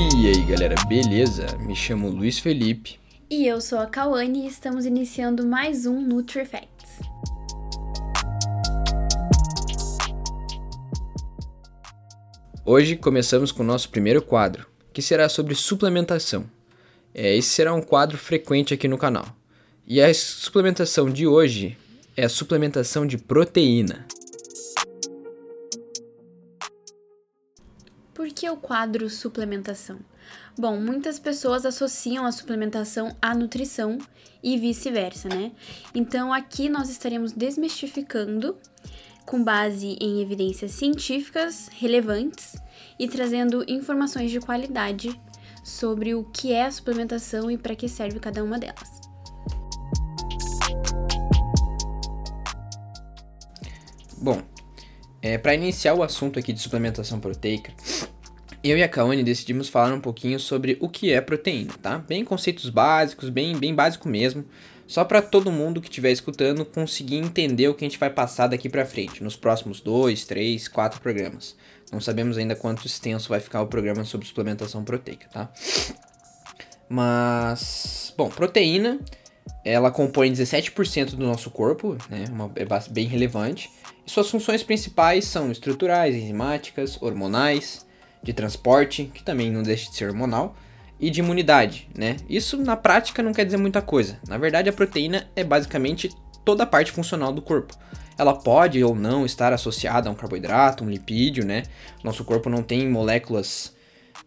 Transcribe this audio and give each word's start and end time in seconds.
E 0.00 0.28
aí 0.28 0.44
galera, 0.44 0.76
beleza? 0.86 1.58
Me 1.58 1.74
chamo 1.74 2.08
Luiz 2.08 2.38
Felipe. 2.38 3.00
E 3.28 3.48
eu 3.48 3.60
sou 3.60 3.80
a 3.80 3.86
Kawane 3.86 4.44
e 4.44 4.46
estamos 4.46 4.86
iniciando 4.86 5.44
mais 5.44 5.86
um 5.86 6.00
NutriFacts. 6.00 7.00
Hoje 12.64 12.94
começamos 12.94 13.50
com 13.50 13.64
o 13.64 13.66
nosso 13.66 13.88
primeiro 13.88 14.22
quadro, 14.22 14.68
que 14.92 15.02
será 15.02 15.28
sobre 15.28 15.56
suplementação. 15.56 16.48
É, 17.12 17.34
esse 17.36 17.48
será 17.48 17.74
um 17.74 17.82
quadro 17.82 18.16
frequente 18.16 18.72
aqui 18.72 18.86
no 18.86 18.96
canal. 18.96 19.26
E 19.84 20.00
a 20.00 20.14
suplementação 20.14 21.10
de 21.10 21.26
hoje 21.26 21.76
é 22.16 22.24
a 22.24 22.28
suplementação 22.28 23.04
de 23.04 23.18
proteína. 23.18 24.06
Que 28.38 28.48
o 28.48 28.56
quadro 28.56 29.10
suplementação? 29.10 29.98
Bom, 30.56 30.78
muitas 30.78 31.18
pessoas 31.18 31.66
associam 31.66 32.24
a 32.24 32.30
suplementação 32.30 33.16
à 33.20 33.34
nutrição 33.34 33.98
e 34.40 34.56
vice-versa, 34.56 35.28
né? 35.28 35.50
Então 35.92 36.32
aqui 36.32 36.68
nós 36.68 36.88
estaremos 36.88 37.32
desmistificando 37.32 38.56
com 39.26 39.42
base 39.42 39.96
em 40.00 40.22
evidências 40.22 40.70
científicas 40.70 41.68
relevantes 41.72 42.54
e 42.96 43.08
trazendo 43.08 43.64
informações 43.66 44.30
de 44.30 44.38
qualidade 44.38 45.20
sobre 45.64 46.14
o 46.14 46.22
que 46.22 46.52
é 46.52 46.66
a 46.66 46.70
suplementação 46.70 47.50
e 47.50 47.58
para 47.58 47.74
que 47.74 47.88
serve 47.88 48.20
cada 48.20 48.44
uma 48.44 48.56
delas. 48.56 49.00
Bom, 54.16 54.40
é, 55.20 55.36
para 55.36 55.54
iniciar 55.54 55.94
o 55.94 56.04
assunto 56.04 56.38
aqui 56.38 56.52
de 56.52 56.60
suplementação 56.60 57.18
proteica, 57.18 57.72
eu 58.70 58.78
e 58.78 58.82
a 58.82 58.88
Kaone 58.88 59.22
decidimos 59.22 59.68
falar 59.68 59.94
um 59.94 60.00
pouquinho 60.00 60.38
sobre 60.38 60.76
o 60.80 60.88
que 60.88 61.12
é 61.12 61.20
proteína, 61.20 61.74
tá? 61.80 61.98
Bem 61.98 62.24
conceitos 62.24 62.68
básicos, 62.68 63.28
bem, 63.28 63.56
bem 63.56 63.74
básico 63.74 64.08
mesmo, 64.08 64.44
só 64.86 65.04
para 65.04 65.22
todo 65.22 65.52
mundo 65.52 65.80
que 65.80 65.88
estiver 65.88 66.10
escutando 66.10 66.64
conseguir 66.64 67.16
entender 67.16 67.68
o 67.68 67.74
que 67.74 67.84
a 67.84 67.88
gente 67.88 67.98
vai 67.98 68.10
passar 68.10 68.46
daqui 68.46 68.68
para 68.68 68.84
frente, 68.86 69.22
nos 69.22 69.36
próximos 69.36 69.80
dois, 69.80 70.24
três, 70.24 70.66
quatro 70.66 71.00
programas. 71.00 71.56
Não 71.92 72.00
sabemos 72.00 72.36
ainda 72.36 72.54
quanto 72.56 72.86
extenso 72.86 73.28
vai 73.28 73.40
ficar 73.40 73.62
o 73.62 73.66
programa 73.66 74.04
sobre 74.04 74.26
suplementação 74.26 74.84
proteica, 74.84 75.28
tá? 75.28 75.50
Mas, 76.88 78.12
bom, 78.16 78.28
proteína, 78.28 78.98
ela 79.64 79.90
compõe 79.90 80.32
17% 80.32 81.10
do 81.10 81.26
nosso 81.26 81.50
corpo, 81.50 81.96
né? 82.08 82.24
Uma, 82.30 82.50
é 82.56 82.64
bem 82.90 83.06
relevante. 83.06 83.70
E 84.06 84.10
suas 84.10 84.30
funções 84.30 84.62
principais 84.62 85.26
são 85.26 85.52
estruturais, 85.52 86.14
enzimáticas, 86.14 87.00
hormonais, 87.02 87.86
de 88.22 88.32
transporte, 88.32 89.10
que 89.12 89.22
também 89.22 89.50
não 89.50 89.62
deixa 89.62 89.90
de 89.90 89.96
ser 89.96 90.06
hormonal, 90.06 90.56
e 91.00 91.10
de 91.10 91.20
imunidade, 91.20 91.88
né? 91.96 92.16
Isso 92.28 92.56
na 92.56 92.76
prática 92.76 93.22
não 93.22 93.32
quer 93.32 93.44
dizer 93.44 93.56
muita 93.56 93.80
coisa. 93.80 94.18
Na 94.26 94.36
verdade, 94.36 94.68
a 94.68 94.72
proteína 94.72 95.28
é 95.36 95.44
basicamente 95.44 96.10
toda 96.44 96.64
a 96.64 96.66
parte 96.66 96.90
funcional 96.90 97.32
do 97.32 97.40
corpo. 97.40 97.76
Ela 98.16 98.34
pode 98.34 98.82
ou 98.82 98.96
não 98.96 99.24
estar 99.24 99.52
associada 99.52 100.08
a 100.08 100.12
um 100.12 100.14
carboidrato, 100.14 100.82
um 100.82 100.90
lipídio, 100.90 101.46
né? 101.46 101.62
Nosso 102.02 102.24
corpo 102.24 102.50
não 102.50 102.64
tem 102.64 102.88
moléculas, 102.88 103.76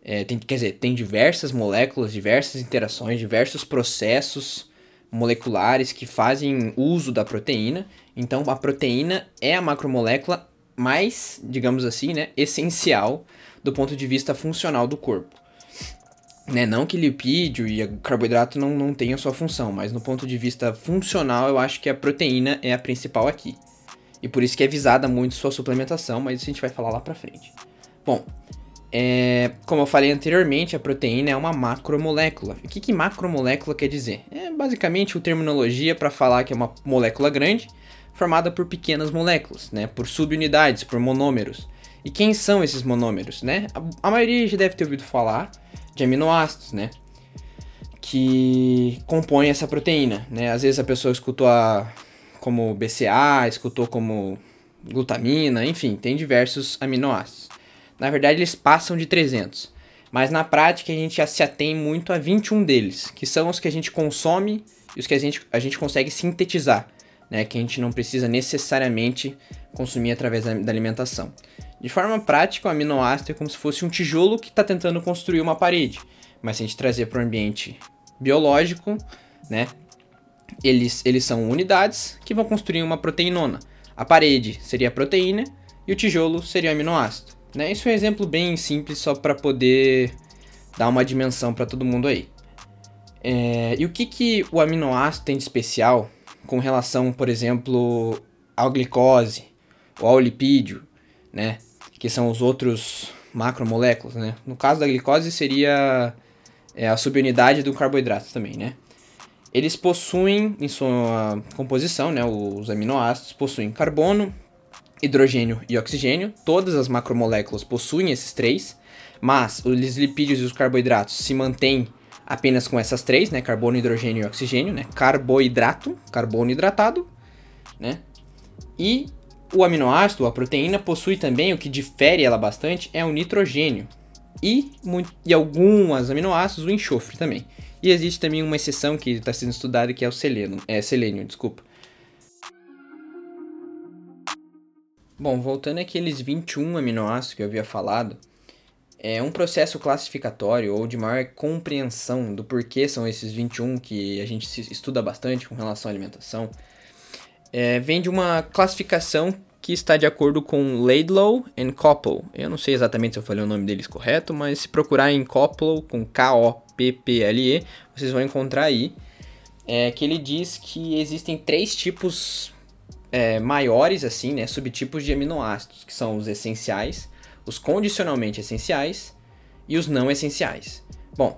é, 0.01 0.23
tem, 0.23 0.39
quer 0.39 0.55
dizer, 0.55 0.71
tem 0.73 0.95
diversas 0.95 1.51
moléculas, 1.51 2.13
diversas 2.13 2.61
interações, 2.61 3.19
diversos 3.19 3.65
processos 3.65 4.71
moleculares 5.11 5.91
que 5.91 6.05
fazem 6.05 6.73
uso 6.77 7.11
da 7.11 7.25
proteína. 7.25 7.85
Então, 8.15 8.43
a 8.47 8.55
proteína 8.55 9.27
é 9.41 9.55
a 9.55 9.61
macromolécula 9.61 10.49
mais, 10.73 11.41
digamos 11.43 11.83
assim, 11.83 12.13
né, 12.13 12.29
essencial 12.37 13.25
do 13.63 13.73
ponto 13.73 13.95
de 13.95 14.07
vista 14.07 14.33
funcional 14.33 14.87
do 14.87 14.97
corpo. 14.97 15.35
Né, 16.47 16.65
não 16.65 16.85
que 16.85 16.97
lipídio 16.97 17.67
e 17.67 17.87
carboidrato 18.03 18.59
não, 18.59 18.71
não 18.71 18.93
tenham 18.93 19.17
sua 19.17 19.33
função, 19.33 19.71
mas 19.71 19.93
no 19.93 20.01
ponto 20.01 20.27
de 20.27 20.37
vista 20.37 20.73
funcional, 20.73 21.47
eu 21.47 21.57
acho 21.57 21.79
que 21.79 21.89
a 21.89 21.93
proteína 21.93 22.59
é 22.61 22.73
a 22.73 22.79
principal 22.79 23.27
aqui. 23.27 23.55
E 24.21 24.27
por 24.27 24.43
isso 24.43 24.57
que 24.57 24.63
é 24.63 24.67
visada 24.67 25.07
muito 25.07 25.35
sua 25.35 25.51
suplementação, 25.51 26.19
mas 26.19 26.41
isso 26.41 26.49
a 26.49 26.53
gente 26.53 26.61
vai 26.61 26.69
falar 26.69 26.89
lá 26.89 26.99
pra 26.99 27.15
frente. 27.15 27.53
Bom, 28.05 28.25
é, 28.91 29.51
como 29.65 29.81
eu 29.81 29.85
falei 29.85 30.11
anteriormente, 30.11 30.75
a 30.75 30.79
proteína 30.79 31.29
é 31.29 31.35
uma 31.35 31.53
macromolécula. 31.53 32.57
O 32.63 32.67
que, 32.67 32.79
que 32.79 32.91
macromolécula 32.91 33.73
quer 33.75 33.87
dizer? 33.87 34.23
É 34.29 34.51
basicamente 34.51 35.15
uma 35.15 35.21
terminologia 35.21 35.95
para 35.95 36.09
falar 36.09 36.43
que 36.43 36.51
é 36.51 36.55
uma 36.55 36.73
molécula 36.83 37.29
grande 37.29 37.67
formada 38.13 38.51
por 38.51 38.65
pequenas 38.65 39.09
moléculas, 39.09 39.71
né, 39.71 39.87
por 39.87 40.07
subunidades, 40.07 40.83
por 40.83 40.99
monômeros. 40.99 41.67
E 42.03 42.09
quem 42.09 42.33
são 42.33 42.63
esses 42.63 42.83
monômeros, 42.83 43.43
né? 43.43 43.67
A, 43.73 44.07
a 44.07 44.11
maioria 44.11 44.47
já 44.47 44.57
deve 44.57 44.75
ter 44.75 44.83
ouvido 44.83 45.03
falar 45.03 45.51
de 45.95 46.03
aminoácidos, 46.03 46.73
né? 46.73 46.89
Que 47.99 48.99
compõem 49.05 49.49
essa 49.49 49.67
proteína, 49.67 50.25
né? 50.29 50.51
Às 50.51 50.63
vezes 50.63 50.79
a 50.79 50.83
pessoa 50.83 51.11
escutou 51.11 51.47
a, 51.47 51.91
como 52.39 52.73
BCA, 52.73 53.47
escutou 53.47 53.87
como 53.87 54.37
glutamina, 54.83 55.63
enfim, 55.63 55.95
tem 55.95 56.15
diversos 56.15 56.77
aminoácidos. 56.81 57.49
Na 57.99 58.09
verdade, 58.09 58.39
eles 58.39 58.55
passam 58.55 58.97
de 58.97 59.05
300. 59.05 59.71
Mas 60.11 60.31
na 60.31 60.43
prática, 60.43 60.91
a 60.91 60.95
gente 60.95 61.17
já 61.17 61.27
se 61.27 61.43
atém 61.43 61.75
muito 61.75 62.11
a 62.11 62.17
21 62.17 62.63
deles, 62.63 63.11
que 63.11 63.25
são 63.25 63.47
os 63.47 63.59
que 63.59 63.67
a 63.67 63.71
gente 63.71 63.91
consome 63.91 64.63
e 64.95 64.99
os 64.99 65.07
que 65.07 65.13
a 65.13 65.19
gente, 65.19 65.41
a 65.51 65.59
gente 65.59 65.77
consegue 65.77 66.09
sintetizar, 66.09 66.87
né? 67.29 67.45
Que 67.45 67.57
a 67.57 67.61
gente 67.61 67.79
não 67.79 67.91
precisa 67.91 68.27
necessariamente 68.27 69.37
consumir 69.73 70.11
através 70.11 70.43
da, 70.43 70.53
da 70.55 70.71
alimentação. 70.71 71.31
De 71.81 71.89
forma 71.89 72.19
prática, 72.19 72.67
o 72.67 72.71
aminoácido 72.71 73.31
é 73.31 73.33
como 73.33 73.49
se 73.49 73.57
fosse 73.57 73.83
um 73.83 73.89
tijolo 73.89 74.37
que 74.37 74.49
está 74.49 74.63
tentando 74.63 75.01
construir 75.01 75.41
uma 75.41 75.55
parede. 75.55 75.99
Mas 76.39 76.57
se 76.57 76.63
a 76.63 76.67
gente 76.67 76.77
trazer 76.77 77.07
para 77.07 77.19
o 77.19 77.25
ambiente 77.25 77.79
biológico, 78.19 78.95
né? 79.49 79.67
Eles, 80.63 81.01
eles 81.03 81.23
são 81.23 81.49
unidades 81.49 82.19
que 82.23 82.35
vão 82.35 82.45
construir 82.45 82.83
uma 82.83 82.97
proteinona. 82.97 83.59
A 83.97 84.05
parede 84.05 84.59
seria 84.61 84.89
a 84.89 84.91
proteína 84.91 85.43
e 85.87 85.91
o 85.91 85.95
tijolo 85.95 86.43
seria 86.43 86.69
o 86.69 86.73
aminoácido. 86.73 87.31
Né? 87.55 87.71
Isso 87.71 87.89
é 87.89 87.91
um 87.91 87.95
exemplo 87.95 88.27
bem 88.27 88.55
simples 88.55 88.99
só 88.99 89.15
para 89.15 89.33
poder 89.33 90.13
dar 90.77 90.87
uma 90.87 91.03
dimensão 91.03 91.53
para 91.53 91.65
todo 91.65 91.83
mundo 91.83 92.07
aí. 92.07 92.29
É, 93.23 93.75
e 93.77 93.85
o 93.85 93.89
que, 93.89 94.05
que 94.05 94.45
o 94.51 94.61
aminoácido 94.61 95.25
tem 95.25 95.37
de 95.37 95.43
especial 95.43 96.09
com 96.45 96.59
relação, 96.59 97.11
por 97.11 97.27
exemplo, 97.27 98.21
à 98.55 98.67
glicose 98.69 99.45
ou 99.99 100.09
ao 100.09 100.19
lipídio, 100.19 100.83
né? 101.31 101.57
Que 102.01 102.09
são 102.09 102.31
os 102.31 102.41
outros 102.41 103.13
macromoléculas, 103.31 104.15
né? 104.15 104.33
No 104.43 104.55
caso 104.55 104.79
da 104.79 104.87
glicose 104.87 105.31
seria 105.31 106.11
é, 106.75 106.89
a 106.89 106.97
subunidade 106.97 107.61
do 107.61 107.71
carboidrato 107.75 108.33
também, 108.33 108.57
né? 108.57 108.73
Eles 109.53 109.75
possuem 109.75 110.57
em 110.59 110.67
sua 110.67 111.39
composição, 111.55 112.11
né, 112.11 112.25
os 112.25 112.71
aminoácidos 112.71 113.33
possuem 113.33 113.71
carbono, 113.71 114.33
hidrogênio 114.99 115.61
e 115.69 115.77
oxigênio. 115.77 116.33
Todas 116.43 116.73
as 116.73 116.87
macromoléculas 116.87 117.63
possuem 117.63 118.11
esses 118.11 118.33
três, 118.33 118.75
mas 119.21 119.61
os 119.63 119.95
lipídios 119.95 120.39
e 120.39 120.43
os 120.43 120.53
carboidratos 120.53 121.15
se 121.15 121.35
mantêm 121.35 121.87
apenas 122.25 122.67
com 122.67 122.79
essas 122.79 123.03
três, 123.03 123.29
né, 123.29 123.41
carbono, 123.41 123.77
hidrogênio 123.77 124.23
e 124.23 124.25
oxigênio, 124.25 124.73
né? 124.73 124.85
Carboidrato, 124.95 125.95
carbono 126.11 126.49
hidratado, 126.49 127.07
né? 127.79 127.99
E 128.79 129.05
o 129.53 129.63
aminoácido, 129.63 130.25
a 130.25 130.31
proteína, 130.31 130.79
possui 130.79 131.17
também 131.17 131.53
o 131.53 131.57
que 131.57 131.69
difere 131.69 132.23
ela 132.23 132.37
bastante 132.37 132.89
é 132.93 133.03
o 133.03 133.11
nitrogênio 133.11 133.87
e, 134.41 134.71
e 135.25 135.33
alguns 135.33 136.09
aminoácidos 136.09 136.65
o 136.65 136.71
enxofre 136.71 137.17
também. 137.17 137.45
E 137.83 137.89
existe 137.89 138.19
também 138.19 138.43
uma 138.43 138.55
exceção 138.55 138.97
que 138.97 139.11
está 139.11 139.33
sendo 139.33 139.51
estudada 139.51 139.93
que 139.93 140.05
é 140.05 140.07
o 140.07 140.11
selênio, 140.11 140.61
é 140.67 140.81
selênio, 140.81 141.25
desculpa. 141.25 141.63
Bom, 145.17 145.39
voltando 145.39 145.79
àqueles 145.79 146.19
21 146.19 146.77
aminoácidos 146.77 147.35
que 147.35 147.43
eu 147.43 147.47
havia 147.47 147.63
falado, 147.63 148.17
é 148.97 149.21
um 149.21 149.31
processo 149.31 149.79
classificatório 149.79 150.75
ou 150.75 150.87
de 150.87 150.97
maior 150.97 151.25
compreensão 151.35 152.33
do 152.33 152.43
porquê 152.43 152.87
são 152.87 153.07
esses 153.07 153.31
21 153.31 153.77
que 153.77 154.21
a 154.21 154.25
gente 154.25 154.47
estuda 154.71 155.01
bastante 155.01 155.47
com 155.47 155.55
relação 155.55 155.89
à 155.89 155.91
alimentação 155.91 156.49
é, 157.51 157.79
vem 157.79 158.01
de 158.01 158.09
uma 158.09 158.41
classificação 158.41 159.33
que 159.61 159.73
está 159.73 159.95
de 159.95 160.05
acordo 160.05 160.41
com 160.41 160.81
Laidlaw 160.81 161.45
and 161.57 161.71
Koppel. 161.71 162.25
Eu 162.33 162.49
não 162.49 162.57
sei 162.57 162.73
exatamente 162.73 163.13
se 163.13 163.19
eu 163.19 163.23
falei 163.23 163.43
o 163.43 163.47
nome 163.47 163.65
deles 163.65 163.85
correto, 163.85 164.33
mas 164.33 164.59
se 164.59 164.67
procurar 164.67 165.11
em 165.11 165.23
Koppel, 165.23 165.85
com 165.87 166.03
K-O-P-P-L-E, 166.03 167.63
vocês 167.95 168.11
vão 168.11 168.21
encontrar 168.21 168.63
aí 168.63 168.93
é, 169.67 169.91
que 169.91 170.03
ele 170.03 170.17
diz 170.17 170.57
que 170.57 170.99
existem 170.99 171.37
três 171.37 171.75
tipos 171.75 172.51
é, 173.11 173.39
maiores, 173.39 174.03
assim, 174.03 174.33
né, 174.33 174.47
subtipos 174.47 175.03
de 175.03 175.13
aminoácidos, 175.13 175.83
que 175.83 175.93
são 175.93 176.17
os 176.17 176.27
essenciais, 176.27 177.07
os 177.45 177.59
condicionalmente 177.59 178.39
essenciais 178.39 179.15
e 179.67 179.77
os 179.77 179.87
não 179.87 180.09
essenciais. 180.09 180.83
Bom, 181.15 181.37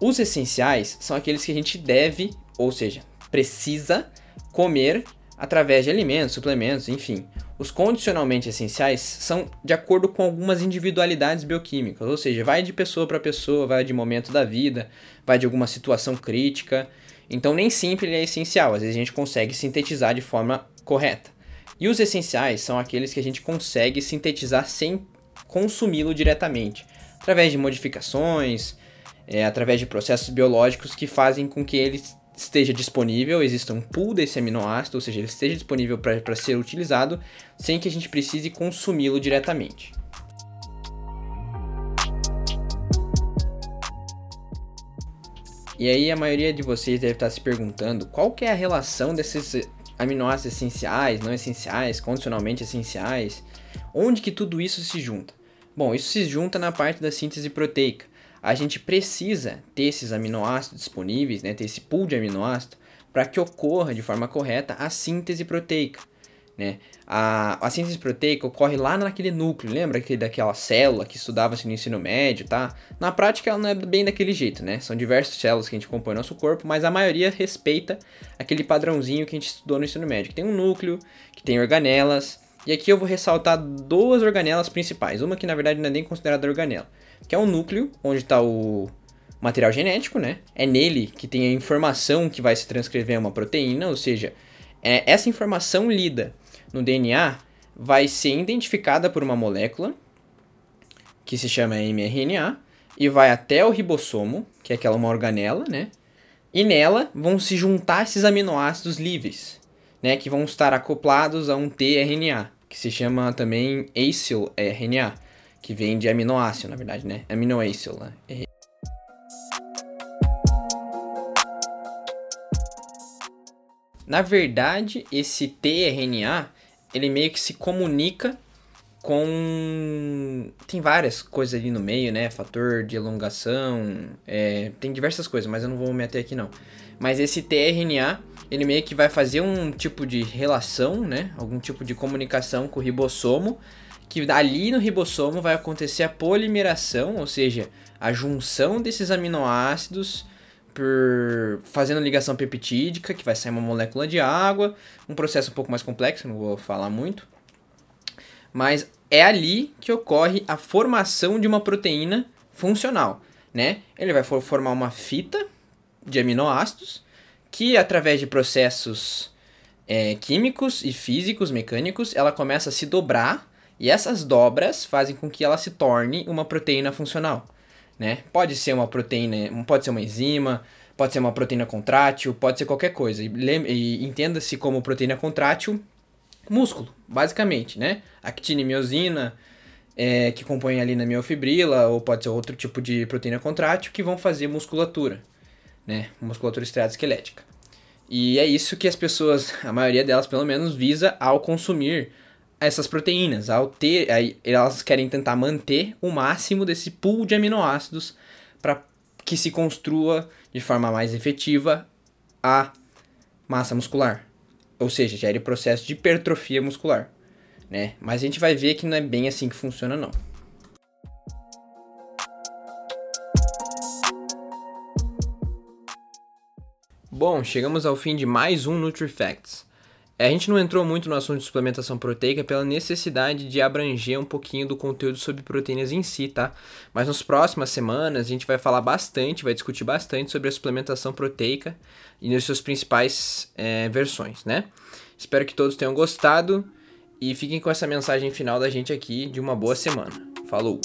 os 0.00 0.18
essenciais 0.18 0.96
são 1.00 1.16
aqueles 1.16 1.44
que 1.44 1.52
a 1.52 1.54
gente 1.54 1.78
deve, 1.78 2.30
ou 2.58 2.72
seja, 2.72 3.02
precisa 3.30 4.10
comer 4.52 5.04
através 5.36 5.84
de 5.84 5.90
alimentos, 5.90 6.34
suplementos, 6.34 6.88
enfim, 6.88 7.26
Os 7.56 7.70
condicionalmente 7.70 8.48
essenciais 8.48 9.00
são 9.00 9.48
de 9.64 9.72
acordo 9.72 10.08
com 10.08 10.24
algumas 10.24 10.60
individualidades 10.60 11.44
bioquímicas, 11.44 12.08
ou 12.08 12.16
seja, 12.16 12.42
vai 12.42 12.62
de 12.62 12.72
pessoa 12.72 13.06
para 13.06 13.20
pessoa, 13.20 13.66
vai 13.66 13.84
de 13.84 13.92
momento 13.92 14.32
da 14.32 14.44
vida, 14.44 14.88
vai 15.24 15.38
de 15.38 15.46
alguma 15.46 15.68
situação 15.68 16.16
crítica. 16.16 16.88
Então 17.30 17.54
nem 17.54 17.70
sempre 17.70 18.08
ele 18.08 18.16
é 18.16 18.22
essencial, 18.24 18.74
às 18.74 18.80
vezes 18.80 18.96
a 18.96 18.98
gente 18.98 19.12
consegue 19.12 19.54
sintetizar 19.54 20.14
de 20.14 20.20
forma 20.20 20.66
correta. 20.84 21.30
E 21.78 21.88
os 21.88 22.00
essenciais 22.00 22.60
são 22.60 22.78
aqueles 22.78 23.14
que 23.14 23.20
a 23.20 23.22
gente 23.22 23.40
consegue 23.40 24.02
sintetizar 24.02 24.68
sem 24.68 25.06
consumi-lo 25.46 26.12
diretamente, 26.12 26.84
através 27.20 27.52
de 27.52 27.58
modificações, 27.58 28.76
é, 29.26 29.44
através 29.44 29.80
de 29.80 29.86
processos 29.86 30.28
biológicos 30.28 30.94
que 30.94 31.06
fazem 31.06 31.46
com 31.46 31.64
que 31.64 31.76
ele 31.76 32.02
esteja 32.36 32.72
disponível, 32.72 33.42
exista 33.42 33.72
um 33.72 33.80
pool 33.80 34.14
desse 34.14 34.38
aminoácido, 34.38 34.96
ou 34.96 35.00
seja, 35.00 35.20
ele 35.20 35.26
esteja 35.26 35.54
disponível 35.54 35.98
para 35.98 36.34
ser 36.34 36.56
utilizado, 36.56 37.20
sem 37.58 37.78
que 37.78 37.88
a 37.88 37.90
gente 37.90 38.08
precise 38.08 38.50
consumi-lo 38.50 39.20
diretamente. 39.20 39.92
E 45.78 45.88
aí 45.88 46.10
a 46.10 46.16
maioria 46.16 46.52
de 46.52 46.62
vocês 46.62 47.00
deve 47.00 47.14
estar 47.14 47.28
se 47.30 47.40
perguntando 47.40 48.06
qual 48.06 48.34
é 48.40 48.50
a 48.50 48.54
relação 48.54 49.12
desses 49.12 49.68
aminoácidos 49.98 50.56
essenciais, 50.56 51.20
não 51.20 51.32
essenciais, 51.32 52.00
condicionalmente 52.00 52.62
essenciais, 52.62 53.42
onde 53.92 54.22
que 54.22 54.30
tudo 54.30 54.60
isso 54.60 54.80
se 54.82 55.00
junta? 55.00 55.34
Bom, 55.76 55.94
isso 55.94 56.08
se 56.08 56.24
junta 56.26 56.58
na 56.58 56.70
parte 56.70 57.02
da 57.02 57.10
síntese 57.10 57.50
proteica. 57.50 58.06
A 58.44 58.54
gente 58.54 58.78
precisa 58.78 59.64
ter 59.74 59.84
esses 59.84 60.12
aminoácidos 60.12 60.80
disponíveis, 60.80 61.42
né, 61.42 61.54
ter 61.54 61.64
esse 61.64 61.80
pool 61.80 62.06
de 62.06 62.14
aminoácidos, 62.14 62.76
para 63.10 63.24
que 63.24 63.40
ocorra 63.40 63.94
de 63.94 64.02
forma 64.02 64.28
correta 64.28 64.74
a 64.74 64.90
síntese 64.90 65.46
proteica. 65.46 66.02
Né? 66.58 66.76
A, 67.06 67.66
a 67.66 67.70
síntese 67.70 67.96
proteica 67.96 68.46
ocorre 68.46 68.76
lá 68.76 68.98
naquele 68.98 69.30
núcleo, 69.30 69.72
lembra 69.72 69.98
que 69.98 70.14
daquela 70.14 70.52
célula 70.52 71.06
que 71.06 71.16
estudava-se 71.16 71.66
no 71.66 71.72
ensino 71.72 71.98
médio, 71.98 72.46
tá? 72.46 72.76
Na 73.00 73.10
prática 73.10 73.48
ela 73.48 73.58
não 73.58 73.70
é 73.70 73.74
bem 73.74 74.04
daquele 74.04 74.32
jeito, 74.34 74.62
né? 74.62 74.78
São 74.78 74.94
diversas 74.94 75.36
células 75.36 75.66
que 75.66 75.74
a 75.74 75.78
gente 75.78 75.88
compõe 75.88 76.12
no 76.12 76.18
nosso 76.18 76.34
corpo, 76.34 76.66
mas 76.66 76.84
a 76.84 76.90
maioria 76.90 77.30
respeita 77.30 77.98
aquele 78.38 78.62
padrãozinho 78.62 79.24
que 79.24 79.34
a 79.34 79.40
gente 79.40 79.48
estudou 79.48 79.78
no 79.78 79.86
ensino 79.86 80.06
médio, 80.06 80.28
que 80.28 80.34
tem 80.34 80.44
um 80.44 80.54
núcleo, 80.54 80.98
que 81.34 81.42
tem 81.42 81.58
organelas, 81.58 82.43
e 82.66 82.72
aqui 82.72 82.90
eu 82.90 82.98
vou 82.98 83.06
ressaltar 83.06 83.58
duas 83.58 84.22
organelas 84.22 84.68
principais. 84.68 85.20
Uma 85.20 85.36
que 85.36 85.46
na 85.46 85.54
verdade 85.54 85.80
não 85.80 85.88
é 85.88 85.90
nem 85.90 86.04
considerada 86.04 86.46
organela, 86.48 86.88
que 87.28 87.34
é 87.34 87.38
o 87.38 87.46
núcleo, 87.46 87.90
onde 88.02 88.20
está 88.20 88.40
o 88.42 88.88
material 89.40 89.70
genético, 89.70 90.18
né? 90.18 90.38
É 90.54 90.64
nele 90.64 91.06
que 91.06 91.28
tem 91.28 91.48
a 91.48 91.52
informação 91.52 92.30
que 92.30 92.40
vai 92.40 92.56
se 92.56 92.66
transcrever 92.66 93.16
a 93.16 93.20
uma 93.20 93.30
proteína, 93.30 93.88
ou 93.88 93.96
seja, 93.96 94.32
é, 94.82 95.10
essa 95.10 95.28
informação 95.28 95.90
lida 95.90 96.34
no 96.72 96.82
DNA 96.82 97.38
vai 97.76 98.08
ser 98.08 98.38
identificada 98.38 99.10
por 99.10 99.22
uma 99.22 99.36
molécula 99.36 99.94
que 101.24 101.36
se 101.36 101.48
chama 101.48 101.76
mRNA 101.76 102.58
e 102.96 103.08
vai 103.08 103.30
até 103.30 103.64
o 103.64 103.70
ribossomo, 103.70 104.46
que 104.62 104.72
é 104.72 104.76
aquela 104.76 104.96
uma 104.96 105.08
organela, 105.08 105.64
né? 105.68 105.90
E 106.52 106.62
nela 106.62 107.10
vão 107.14 107.38
se 107.38 107.56
juntar 107.56 108.04
esses 108.04 108.24
aminoácidos 108.24 108.98
livres, 108.98 109.60
né, 110.02 110.16
que 110.16 110.30
vão 110.30 110.44
estar 110.44 110.72
acoplados 110.72 111.50
a 111.50 111.56
um 111.56 111.68
tRNA 111.68 112.53
que 112.74 112.80
se 112.80 112.90
chama 112.90 113.32
também 113.32 113.86
acyl 113.96 114.52
RNA, 114.56 115.14
que 115.62 115.72
vem 115.72 115.96
de 115.96 116.08
aminoácido, 116.08 116.70
na 116.70 116.74
verdade, 116.74 117.06
né? 117.06 117.24
Aminoácido, 117.28 118.00
né? 118.00 118.12
Na 124.04 124.22
verdade, 124.22 125.06
esse 125.12 125.46
tRNA, 125.46 126.50
ele 126.92 127.08
meio 127.08 127.30
que 127.30 127.38
se 127.38 127.54
comunica 127.54 128.36
com... 129.04 130.50
Tem 130.66 130.80
várias 130.80 131.20
coisas 131.20 131.60
ali 131.60 131.70
no 131.70 131.78
meio, 131.78 132.10
né? 132.10 132.30
Fator 132.30 132.82
de 132.84 132.96
elongação, 132.96 134.08
é... 134.26 134.72
tem 134.80 134.94
diversas 134.94 135.28
coisas, 135.28 135.48
mas 135.48 135.62
eu 135.62 135.68
não 135.68 135.76
vou 135.76 135.88
me 135.88 135.94
meter 135.94 136.20
aqui 136.20 136.34
não. 136.34 136.48
Mas 136.98 137.20
esse 137.20 137.42
tRNA 137.42 138.20
ele 138.50 138.64
meio 138.64 138.82
que 138.82 138.94
vai 138.94 139.10
fazer 139.10 139.42
um 139.42 139.70
tipo 139.70 140.06
de 140.06 140.22
relação, 140.22 141.02
né? 141.02 141.32
Algum 141.36 141.58
tipo 141.58 141.84
de 141.84 141.94
comunicação 141.94 142.66
com 142.66 142.80
o 142.80 142.82
ribossomo, 142.82 143.58
que 144.08 144.30
ali 144.30 144.70
no 144.70 144.78
ribossomo 144.78 145.42
vai 145.42 145.54
acontecer 145.54 146.02
a 146.02 146.08
polimeração, 146.08 147.16
ou 147.16 147.26
seja, 147.26 147.68
a 148.00 148.10
junção 148.10 148.80
desses 148.80 149.10
aminoácidos 149.10 150.24
por 150.72 151.60
fazendo 151.64 152.00
ligação 152.00 152.34
peptídica, 152.34 153.12
que 153.12 153.24
vai 153.24 153.36
sair 153.36 153.50
uma 153.50 153.60
molécula 153.60 154.08
de 154.08 154.18
água, 154.18 154.74
um 155.06 155.14
processo 155.14 155.50
um 155.50 155.54
pouco 155.54 155.70
mais 155.70 155.82
complexo, 155.82 156.26
não 156.26 156.38
vou 156.38 156.56
falar 156.56 156.88
muito. 156.88 157.33
Mas 158.54 158.88
é 159.10 159.20
ali 159.20 159.74
que 159.80 159.90
ocorre 159.90 160.44
a 160.46 160.56
formação 160.56 161.40
de 161.40 161.48
uma 161.48 161.60
proteína 161.60 162.24
funcional, 162.52 163.20
né? 163.52 163.78
Ele 163.98 164.12
vai 164.12 164.22
formar 164.22 164.70
uma 164.70 164.92
fita 164.92 165.44
de 166.06 166.20
aminoácidos 166.20 167.02
que 167.50 167.76
através 167.76 168.20
de 168.20 168.28
processos 168.28 169.32
é, 169.88 170.14
químicos 170.14 170.84
e 170.84 170.92
físicos, 170.92 171.50
mecânicos, 171.50 172.14
ela 172.14 172.30
começa 172.30 172.68
a 172.68 172.72
se 172.72 172.86
dobrar 172.86 173.50
e 173.78 173.90
essas 173.90 174.22
dobras 174.22 174.84
fazem 174.84 175.16
com 175.16 175.28
que 175.28 175.44
ela 175.44 175.58
se 175.58 175.72
torne 175.72 176.24
uma 176.28 176.44
proteína 176.44 176.92
funcional. 176.92 177.48
Né? 177.98 178.18
Pode 178.32 178.54
ser 178.54 178.72
uma 178.72 178.86
proteína, 178.86 179.64
pode 179.64 179.84
ser 179.84 179.90
uma 179.90 180.00
enzima, 180.00 180.62
pode 180.96 181.12
ser 181.12 181.18
uma 181.18 181.32
proteína 181.32 181.66
contrátil, 181.66 182.32
pode 182.34 182.58
ser 182.58 182.66
qualquer 182.66 182.90
coisa. 182.90 183.20
E, 183.20 183.26
e 183.26 184.04
entenda-se 184.04 184.56
como 184.56 184.80
proteína 184.80 185.16
contrátil 185.16 185.82
músculo, 186.48 186.94
basicamente, 187.06 187.78
né? 187.78 188.02
Actina 188.22 188.60
e 188.60 188.64
miosina, 188.64 189.34
é, 189.96 190.32
que 190.32 190.44
compõem 190.44 190.80
ali 190.80 190.96
na 190.96 191.06
miofibrila, 191.06 191.86
ou 191.88 192.00
pode 192.00 192.24
ser 192.24 192.30
outro 192.30 192.54
tipo 192.56 192.80
de 192.80 193.06
proteína 193.06 193.38
contrátil, 193.38 193.92
que 193.92 194.02
vão 194.02 194.18
fazer 194.18 194.48
musculatura 194.48 195.22
né? 195.86 196.08
Musculatura 196.20 196.64
esquelética. 196.64 197.42
E 198.08 198.38
é 198.38 198.44
isso 198.44 198.76
que 198.76 198.88
as 198.88 198.96
pessoas, 198.96 199.54
a 199.64 199.72
maioria 199.72 200.04
delas 200.04 200.26
pelo 200.26 200.44
menos, 200.44 200.74
visa 200.74 201.16
ao 201.20 201.40
consumir 201.40 202.12
essas 202.60 202.86
proteínas, 202.86 203.50
ao 203.50 203.68
ter, 203.68 204.10
aí 204.10 204.38
elas 204.42 204.82
querem 204.82 205.08
tentar 205.08 205.36
manter 205.36 205.96
o 206.00 206.10
máximo 206.10 206.64
desse 206.64 206.90
pool 206.90 207.26
de 207.26 207.34
aminoácidos 207.34 208.16
para 208.62 208.82
que 209.24 209.36
se 209.36 209.50
construa 209.50 210.28
de 210.52 210.60
forma 210.60 210.90
mais 210.90 211.12
efetiva 211.12 211.86
a 212.42 212.72
massa 213.48 213.74
muscular. 213.74 214.24
Ou 214.78 214.90
seja, 214.90 215.16
gere 215.16 215.40
processo 215.40 215.86
de 215.86 215.92
hipertrofia 215.92 216.60
muscular, 216.60 217.10
né? 217.70 217.94
Mas 218.00 218.22
a 218.22 218.26
gente 218.26 218.40
vai 218.40 218.54
ver 218.54 218.74
que 218.74 218.86
não 218.86 218.96
é 218.96 219.00
bem 219.00 219.28
assim 219.28 219.48
que 219.48 219.54
funciona 219.56 219.96
não. 219.96 220.10
Bom, 227.10 227.44
chegamos 227.44 227.86
ao 227.86 227.94
fim 227.94 228.16
de 228.16 228.26
mais 228.26 228.66
um 228.66 228.76
NutriFacts. 228.76 229.64
A 230.16 230.28
gente 230.28 230.48
não 230.48 230.58
entrou 230.58 230.84
muito 230.84 231.08
no 231.08 231.16
assunto 231.16 231.40
de 231.40 231.44
suplementação 231.44 231.98
proteica 231.98 232.44
pela 232.44 232.64
necessidade 232.64 233.48
de 233.48 233.60
abranger 233.60 234.18
um 234.18 234.24
pouquinho 234.24 234.66
do 234.66 234.76
conteúdo 234.76 235.18
sobre 235.18 235.42
proteínas 235.42 235.90
em 235.90 236.04
si, 236.04 236.28
tá? 236.28 236.52
Mas 236.92 237.08
nas 237.08 237.20
próximas 237.20 237.70
semanas 237.70 238.26
a 238.26 238.28
gente 238.28 238.46
vai 238.46 238.56
falar 238.56 238.80
bastante, 238.80 239.42
vai 239.42 239.54
discutir 239.54 239.82
bastante 239.82 240.30
sobre 240.30 240.48
a 240.48 240.52
suplementação 240.52 241.12
proteica 241.12 241.76
e 242.22 242.32
nas 242.32 242.44
suas 242.44 242.60
principais 242.60 243.50
é, 243.56 243.88
versões, 243.88 244.44
né? 244.44 244.64
Espero 245.18 245.44
que 245.44 245.54
todos 245.54 245.76
tenham 245.76 245.94
gostado 245.94 246.64
e 247.20 247.34
fiquem 247.34 247.58
com 247.58 247.70
essa 247.70 247.86
mensagem 247.86 248.30
final 248.30 248.60
da 248.60 248.70
gente 248.70 248.92
aqui 248.92 249.26
de 249.26 249.40
uma 249.40 249.56
boa 249.56 249.74
semana. 249.74 250.12
Falou! 250.48 250.80